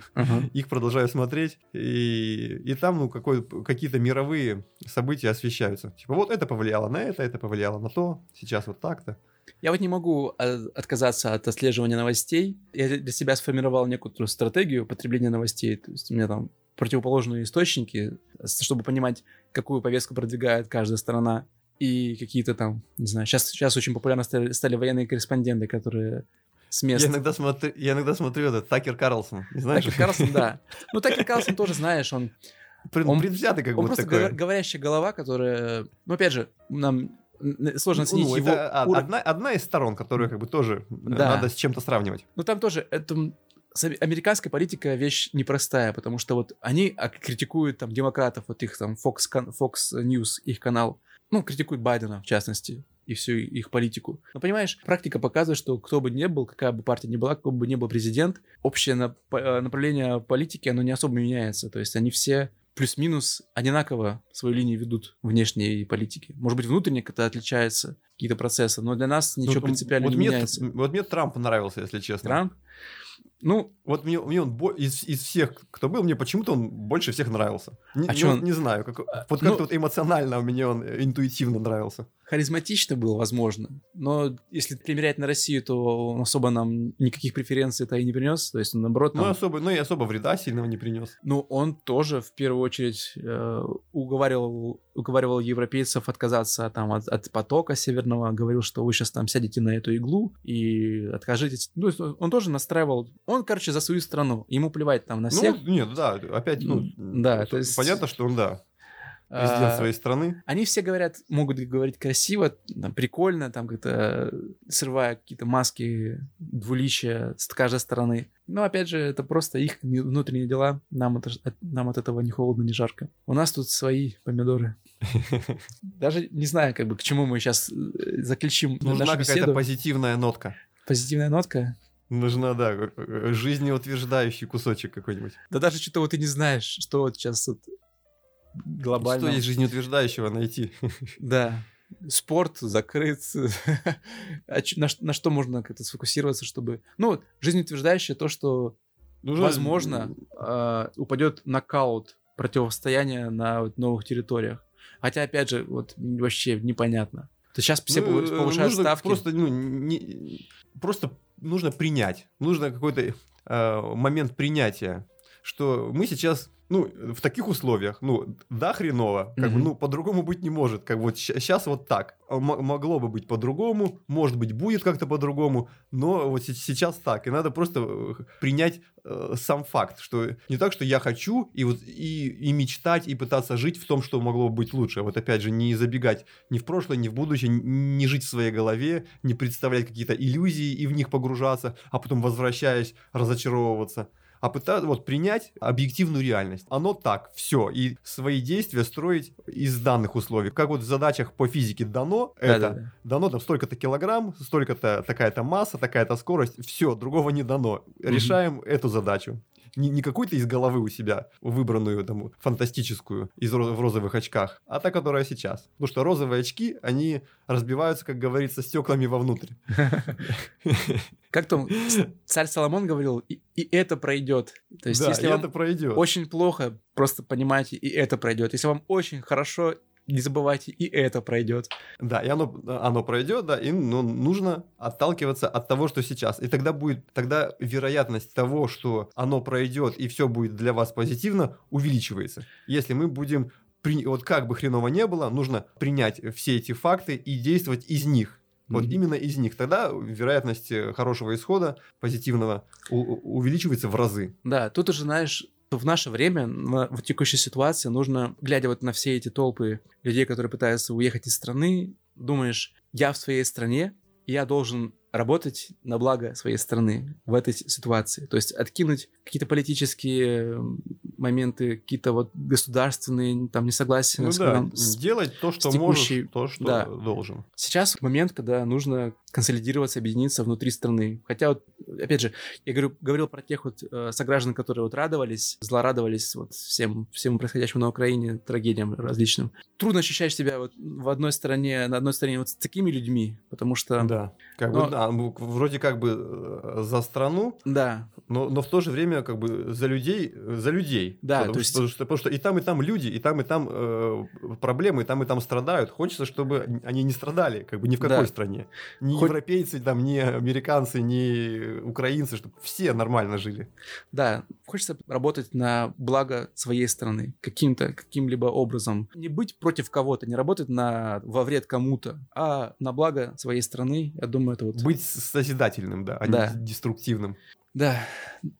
[0.52, 5.90] Их продолжаю смотреть, и, и там ну, какой, какие-то мировые события освещаются.
[5.98, 9.16] Типа, вот это повлияло на это, это повлияло на то, сейчас вот так-то.
[9.60, 12.56] Я вот не могу а, отказаться от отслеживания новостей.
[12.72, 15.76] Я для себя сформировал некую стратегию потребления новостей.
[15.76, 21.46] То есть у меня там противоположные источники, чтобы понимать, какую повестку продвигает каждая сторона.
[21.78, 26.24] И какие-то там, не знаю, сейчас, сейчас очень популярны стали, стали военные корреспонденты, которые
[26.68, 27.04] с мест...
[27.04, 29.84] Я иногда, смотрю, я иногда смотрю этот Такер Карлсон, не знаешь?
[29.84, 30.60] Такер Карлсон, да.
[30.92, 32.30] Ну, Такер Карлсон тоже, знаешь, он,
[32.92, 34.18] Пред- он- предвзятый как он будто просто такой.
[34.20, 35.86] говоря- говорящая голова, которая...
[36.06, 37.18] Ну, опять же, нам
[37.76, 39.04] сложно Ну, оценить ну, его это уровень.
[39.04, 41.36] одна, одна из сторон, которую как бы тоже э, Да.
[41.36, 42.24] надо с чем-то сравнивать.
[42.36, 43.32] Ну, там тоже это,
[44.00, 48.94] американская политика вещь непростая, потому что вот они а, критикуют там демократов, вот их там
[49.02, 49.28] Fox,
[49.58, 51.00] Fox News, их канал,
[51.30, 54.20] ну, критикуют Байдена, в частности, и всю их политику.
[54.34, 57.52] Но понимаешь, практика показывает, что кто бы ни был, какая бы партия ни была, какой
[57.52, 61.70] бы ни был президент, общее нап- э, направление политики, оно не особо меняется.
[61.70, 66.34] То есть они все плюс-минус одинаково свою линию ведут внешней политики.
[66.36, 70.16] Может быть, внутренне как-то отличается какие-то процессы, но для нас ничего Ну, принципиально вот не
[70.16, 70.64] мне, меняется.
[70.64, 72.28] Вот мне Трамп нравился, если честно.
[72.28, 72.54] Трамп?
[73.44, 77.28] Ну, Вот мне, мне он из, из всех, кто был, мне почему-то он больше всех
[77.28, 77.76] нравился.
[77.96, 81.02] Не, А не- он- не знаю, как, вот ну- как-то вот эмоционально меня он э,
[81.02, 82.06] интуитивно нравился.
[82.24, 87.96] харизматично был, возможно, но если примерять на Россию, то он особо нам никаких преференций это
[87.96, 90.76] и не принес, то есть, наоборот, Ну, там- особо, ну и особо вреда сильного не
[90.78, 91.10] принес.
[91.24, 97.74] Ну, он тоже в первую очередь э, уговаривал, уговаривал европейцев отказаться там, от, от потока
[97.76, 101.70] северного, говорил, что вы сейчас там сядете на эту иглу и откажитесь.
[101.74, 105.56] Ну, он он тоже настраивал, он, короче, за свою страну, ему плевать там на всех.
[105.62, 108.62] Ну, нет, да, опять, ну, Да, то есть- понятно, что он, да,
[109.28, 110.42] президент А, своей страны.
[110.44, 114.30] Они все говорят, могут говорить красиво, там, прикольно, там как-то э,
[114.68, 118.28] срывая какие-то маски двуличия с каждой стороны.
[118.46, 120.82] Но опять же, это просто их внутренние дела.
[120.90, 123.08] Нам, это, от- нам от этого ни холодно, ни жарко.
[123.26, 124.76] У нас тут свои помидоры.
[125.82, 129.54] Даже не знаю, как бы, к чему мы сейчас заключим Нужна нашу какая-то беседу.
[129.54, 130.56] позитивная нотка.
[130.86, 131.76] Позитивная нотка.
[132.12, 135.32] Нужна, да, э, э, жизнеутверждающий кусочек какой-нибудь.
[135.50, 137.60] Да даже что-то вот ты не знаешь, что вот сейчас вот
[138.66, 139.28] глобально.
[139.28, 140.72] Что есть жизнеутверждающего найти?
[141.18, 141.62] Да.
[142.08, 143.20] Спорт закрыт.
[144.46, 146.82] А на, что можно как-то сфокусироваться, чтобы...
[146.98, 148.76] Ну, жизнеутверждающее то, что,
[149.22, 154.62] Нужно- возможно, а, упадет нокаут противостояния на вот новых территориях.
[155.00, 157.28] Хотя, опять же, вот вообще непонятно.
[157.54, 159.06] То сейчас все Ну, повы- э, повышают нужно ставки.
[159.06, 160.48] Просто, ну, не-
[160.80, 161.10] просто
[161.42, 162.28] нужно принять.
[162.38, 165.06] Нужно какой-то э, момент принятия,
[165.42, 169.64] что мы сейчас, ну, в таких условиях, ну, да, хреново, как бы, Мгм.
[169.64, 170.82] ну, по-другому быть не может.
[170.84, 172.14] Как вот сейчас вот так.
[172.30, 176.96] А м- могло бы быть по-другому, может быть, будет как-то по-другому, но вот се- сейчас
[176.96, 177.26] так.
[177.26, 181.64] И надо просто э, принять э, сам факт, что не так, что я хочу и
[181.64, 185.02] вот и, и мечтать, и пытаться жить в том, что могло бы быть лучше.
[185.02, 188.52] Вот опять же, не забегать ни в прошлое, ни в будущее, не жить в своей
[188.52, 194.08] голове, не представлять какие-то иллюзии и в них погружаться, а потом, возвращаясь, разочаровываться.
[194.42, 196.66] А пытаться вот принять объективную реальность.
[196.68, 197.70] Оно так, все.
[197.70, 200.50] И свои действия строить из данных условий.
[200.50, 202.92] Как вот в задачах по физике дано это, Да-да-да.
[203.04, 207.84] дано там столько-то килограмм, столько-то такая-то масса, такая-то скорость, все, другого не дано.
[208.02, 209.40] Решаем эту задачу.
[209.76, 214.80] Не, не какую-то из головы у себя выбранную там фантастическую из в розовых очках, а
[214.80, 215.68] та, которая сейчас.
[215.74, 219.48] Потому что розовые очки, они разбиваются, как говорится, стеклами вовнутрь.
[221.30, 221.66] Как там
[222.26, 224.52] царь Соломон говорил, и, и это пройдет.
[224.82, 225.96] То есть, да, если вам это пройдет.
[225.96, 228.52] очень плохо, просто понимайте, и это пройдет.
[228.52, 231.68] Если вам очень хорошо, не забывайте, и это пройдет.
[232.00, 236.40] Да, и оно, оно пройдет, да, и ну, нужно отталкиваться от того, что сейчас.
[236.42, 241.56] И тогда будет, тогда вероятность того, что оно пройдет и все будет для вас позитивно,
[241.70, 242.44] увеличивается.
[242.66, 247.14] Если мы будем, при- вот как бы хреново не было, нужно принять все эти факты
[247.14, 248.38] и действовать из них.
[248.68, 248.92] Вот Мгм.
[248.92, 249.54] именно из них.
[249.56, 254.34] Тогда вероятность э, хорошего исхода, позитивного, увеличивается в разы.
[254.44, 255.46] Да, тут уже, знаешь,
[255.78, 260.24] в наше время, на- в текущей ситуации, нужно, глядя вот на все эти толпы людей,
[260.26, 263.94] которые пытаются уехать из страны, думаешь, я в своей стране,
[264.26, 268.24] и я должен работать на благо своей страны в этой ситуации.
[268.26, 270.58] То есть откинуть какие-то политические
[271.18, 274.22] моменты, какие-то вот государственные там несогласия.
[274.22, 276.84] Ну с- да, там, с- делать то, что текущей- можешь, то, что да.
[276.86, 277.44] должен.
[277.56, 281.20] Сейчас момент, когда нужно консолидироваться, объединиться внутри страны.
[281.26, 281.64] Хотя вот,
[282.00, 282.32] опять же,
[282.64, 287.38] я говорю, говорил про тех вот э, сограждан, которые вот радовались, злорадовались вот всем, всем
[287.38, 289.50] происходящему на Украине, трагедиям различным.
[289.78, 293.74] Трудно ощущать себя вот в одной стороне, на одной стороне вот с такими людьми, потому
[293.74, 294.02] что...
[294.04, 294.34] Да.
[294.58, 296.10] Как Но- бы, да, вроде как бы
[296.64, 300.54] э, за страну, Да, но, но в то же время как бы за людей, э,
[300.56, 301.18] за людей.
[301.22, 303.40] Да, потому, то что, потому, что, потому что и там, и там люди, и там,
[303.40, 304.24] и там э,
[304.60, 305.90] проблемы, и там, и там страдают.
[305.90, 308.26] Хочется, чтобы они не страдали, как бы ни в какой Да.
[308.26, 308.66] стране.
[309.00, 313.68] Ни Хоть- европейцы, там, ни американцы, ни украинцы, чтобы все нормально жили.
[314.12, 319.08] да, хочется работать на благо своей страны каким-то, каким-либо образом.
[319.14, 324.12] Не быть против кого-то, не работать на, во вред кому-то, а на благо своей страны.
[324.20, 324.82] Я думаю, это вот...
[324.82, 326.52] Быть созидательным, да, а Да.
[326.54, 327.36] не деструктивным.
[327.74, 327.98] Да,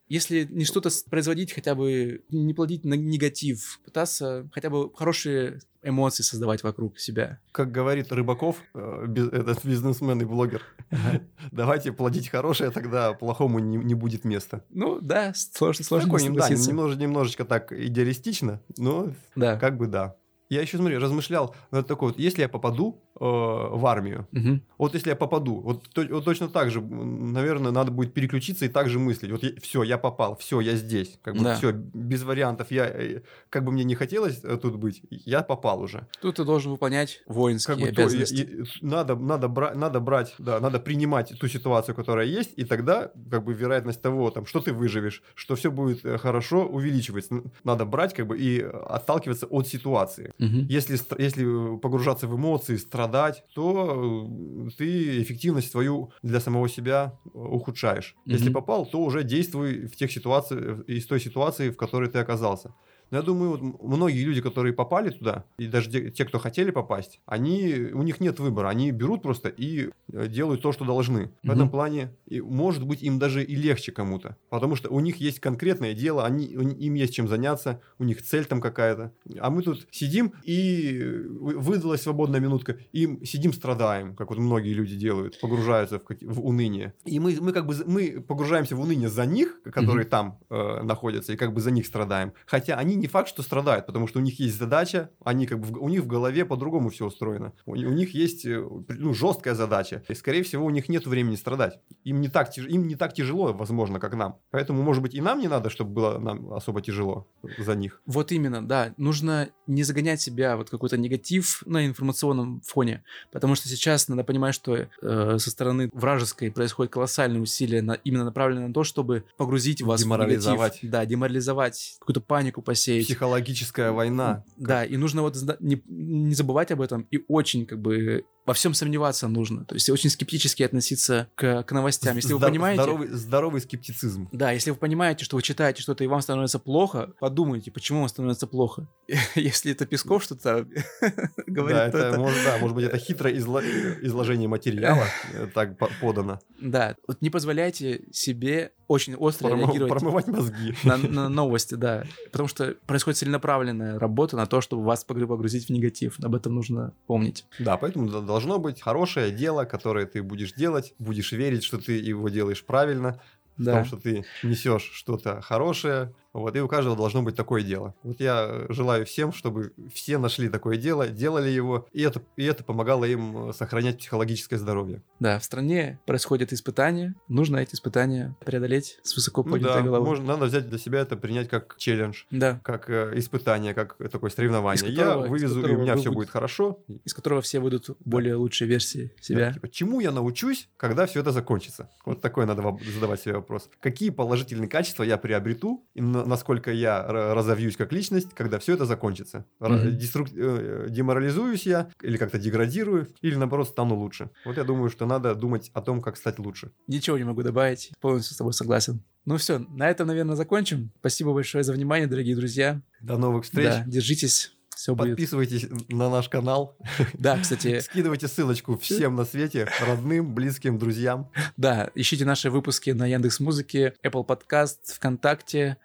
[0.09, 6.22] если не что-то производить, хотя бы не плодить на негатив, пытаться хотя бы хорошие эмоции
[6.22, 7.40] создавать вокруг себя.
[7.51, 10.62] Как говорит Рыбаков, э, этот бизнесмен и блогер,
[11.53, 14.64] давайте плодить хорошее, тогда плохому не, не будет места.
[14.70, 16.70] Ну да, сложно, сложно Такой, не да, согласиться.
[16.70, 19.59] немнож- немножечко так идеалистично, но Да.
[19.59, 20.16] как бы да.
[20.52, 24.62] Я еще, смотри, размышлял над такой вот, если я попаду э, в армию, Мгм.
[24.78, 28.68] вот если я попаду, вот, то- вот точно так же, наверное, надо будет переключиться и
[28.68, 29.30] так же мыслить.
[29.30, 31.18] Вот все, я попал, все, я здесь.
[31.22, 31.54] Как бы Да.
[31.54, 32.70] все, без вариантов.
[32.70, 36.06] Я, э, как бы мне не хотелось э, тут быть, я попал уже.
[36.20, 38.34] Тут ты должен выполнять воинские Как бы то, и- обязанности.
[38.34, 43.10] и надо, надо, бра- надо брать, да, надо принимать ту ситуацию, которая есть, и тогда
[43.30, 47.42] как бы вероятность того, там, что ты выживешь, что все будет э, хорошо, увеличивается.
[47.64, 50.32] Надо брать как бы и отталкиваться от ситуации.
[50.43, 50.68] Мгм.
[50.68, 57.30] Если, если погружаться в эмоции, страдать, то э, ты эффективность свою для самого себя э,
[57.38, 58.16] ухудшаешь.
[58.30, 58.51] Если Мгм.
[58.51, 62.74] попал, то уже действуй в тех ситуациях, из той ситуации, в которой ты оказался.
[63.12, 67.20] Но я думаю, вот многие люди, которые попали туда, и даже те, кто хотели попасть,
[67.26, 68.70] они, у них нет выбора.
[68.70, 71.30] Они берут просто и э, делают то, что должны.
[71.42, 74.36] В этом плане, и, может быть, им даже и легче кому-то.
[74.48, 78.46] Потому что у них есть конкретное дело, они, им есть чем заняться, у них цель
[78.46, 79.12] там какая-то.
[79.38, 84.38] А мы тут сидим, и э, вы- выдалась свободная минутка, и сидим, страдаем, как вот
[84.38, 86.94] многие люди делают, погружаются в, в уныние.
[87.04, 91.34] И мы, мы как бы мы погружаемся в уныние за них, которые там э, находятся,
[91.34, 92.32] и как бы за них страдаем.
[92.46, 95.66] Хотя они не факт, что страдают, потому что у них есть задача, они как бы
[95.66, 97.53] в- у них в голове по-другому все устроено.
[97.66, 101.36] У, у них есть э, ну, жесткая задача, и скорее всего у них нет времени
[101.36, 101.80] страдать.
[102.05, 104.36] Им не так им не так тяжело, возможно, как нам.
[104.50, 107.26] Поэтому, может быть, и нам не надо, чтобы было нам особо тяжело
[107.59, 108.00] за них.
[108.07, 108.94] Вот именно, да.
[108.96, 114.55] Нужно не загонять себя вот какой-то негатив на информационном фоне, потому что сейчас надо понимать,
[114.55, 119.82] что э, со стороны вражеской происходит колоссальные усилия, на, именно направленные на то, чтобы погрузить
[119.82, 120.72] вас Деморализовать.
[120.72, 120.90] в негатив.
[120.90, 122.91] Да, деморализовать, какую-то панику посеять.
[123.01, 124.45] Психологическая война.
[124.57, 128.74] Да, и нужно вот не, не забывать об этом и очень как бы во всем
[128.74, 129.64] сомневаться нужно.
[129.64, 132.16] То есть очень скептически относиться к, к новостям.
[132.16, 132.82] Если вы Здор- понимаете...
[132.82, 134.28] Здоровый, здоровый скептицизм.
[134.32, 138.09] Да, если вы понимаете, что вы читаете что-то и вам становится плохо, подумайте, почему вам
[138.09, 138.88] становится плохо.
[139.36, 140.66] Если это Песков что-то
[141.47, 143.62] говорит, да, то это, это- Может, да, может быть, это хитрое изло-
[144.03, 146.40] изложение материала э, так по- подано.
[146.61, 150.74] Да, вот не позволяйте себе очень остро Промо- реагировать Промывать мозги.
[150.84, 152.05] на, на новости, да.
[152.30, 156.16] Потому что происходит целенаправленная работа на то, чтобы вас погру- погрузить в негатив.
[156.22, 157.45] Об этом нужно помнить.
[157.59, 162.28] Да, поэтому должно быть хорошее дело, которое ты будешь делать, будешь верить, что ты его
[162.28, 163.20] делаешь правильно,
[163.57, 163.72] Да.
[163.72, 166.14] том, что ты несешь что-то хорошее.
[166.33, 167.95] Вот, и у каждого должно быть такое дело.
[168.03, 172.64] Вот я желаю всем, чтобы все нашли такое дело, делали его, и это, и это
[172.64, 175.03] помогало им э, сохранять психологическое здоровье.
[175.20, 177.14] Да, в стране происходят испытания.
[177.28, 180.09] Нужно эти испытания преодолеть с высоко Ну поднятой да, головой.
[180.09, 184.30] можно, надо взять для себя это, принять как челлендж, Да, как э, испытание, как такое
[184.30, 184.91] соревнование.
[184.91, 186.83] Я которого- из вывезу, и у меня все будет хорошо.
[187.05, 189.53] из которого все выйдут более лучшие версии Да, себя.
[189.53, 191.91] типа, чему я научусь, когда все это закончится?
[192.07, 192.62] Вот такой надо
[192.95, 193.68] задавать себе вопрос.
[193.80, 198.75] Какие положительные качества я приобрету, и на- насколько я ра- разовьюсь как личность, когда все
[198.75, 199.45] это закончится?
[199.61, 204.31] Деструк- э, Деморализуюсь я, или как-то деградирую, или наоборот стану лучше?
[204.45, 206.73] Вот я думаю, что надо думать о том, как стать лучше.
[206.87, 209.03] Ничего не могу добавить, полностью с тобой согласен.
[209.25, 210.91] Ну все, на этом, наверное, закончим.
[210.99, 212.81] Спасибо большое за внимание, дорогие друзья.
[213.01, 213.66] До новых встреч.
[213.68, 215.11] Да, держитесь, все будет.
[215.11, 216.77] Подписывайтесь на наш канал.
[217.14, 221.31] Да, кстати, Скидывайте ссылочку всем на свете, родным, близким, друзьям.
[221.57, 225.77] да, ищите наши выпуски на Яндекс Музыке, Apple Podcast, ВКонтакте.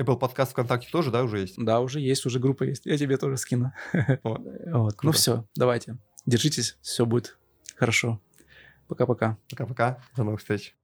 [0.00, 1.54] Apple подкаст ВКонтакте тоже, да, уже есть?
[1.58, 2.86] Да, уже есть, уже группа есть.
[2.86, 3.72] Я тебе тоже скину.
[4.22, 5.02] Вот.
[5.02, 5.98] Ну все, давайте.
[6.24, 7.36] Держитесь, все будет
[7.76, 8.20] хорошо.
[8.88, 9.36] Пока-пока.
[9.50, 10.02] Пока-пока.
[10.16, 10.74] До новых встреч.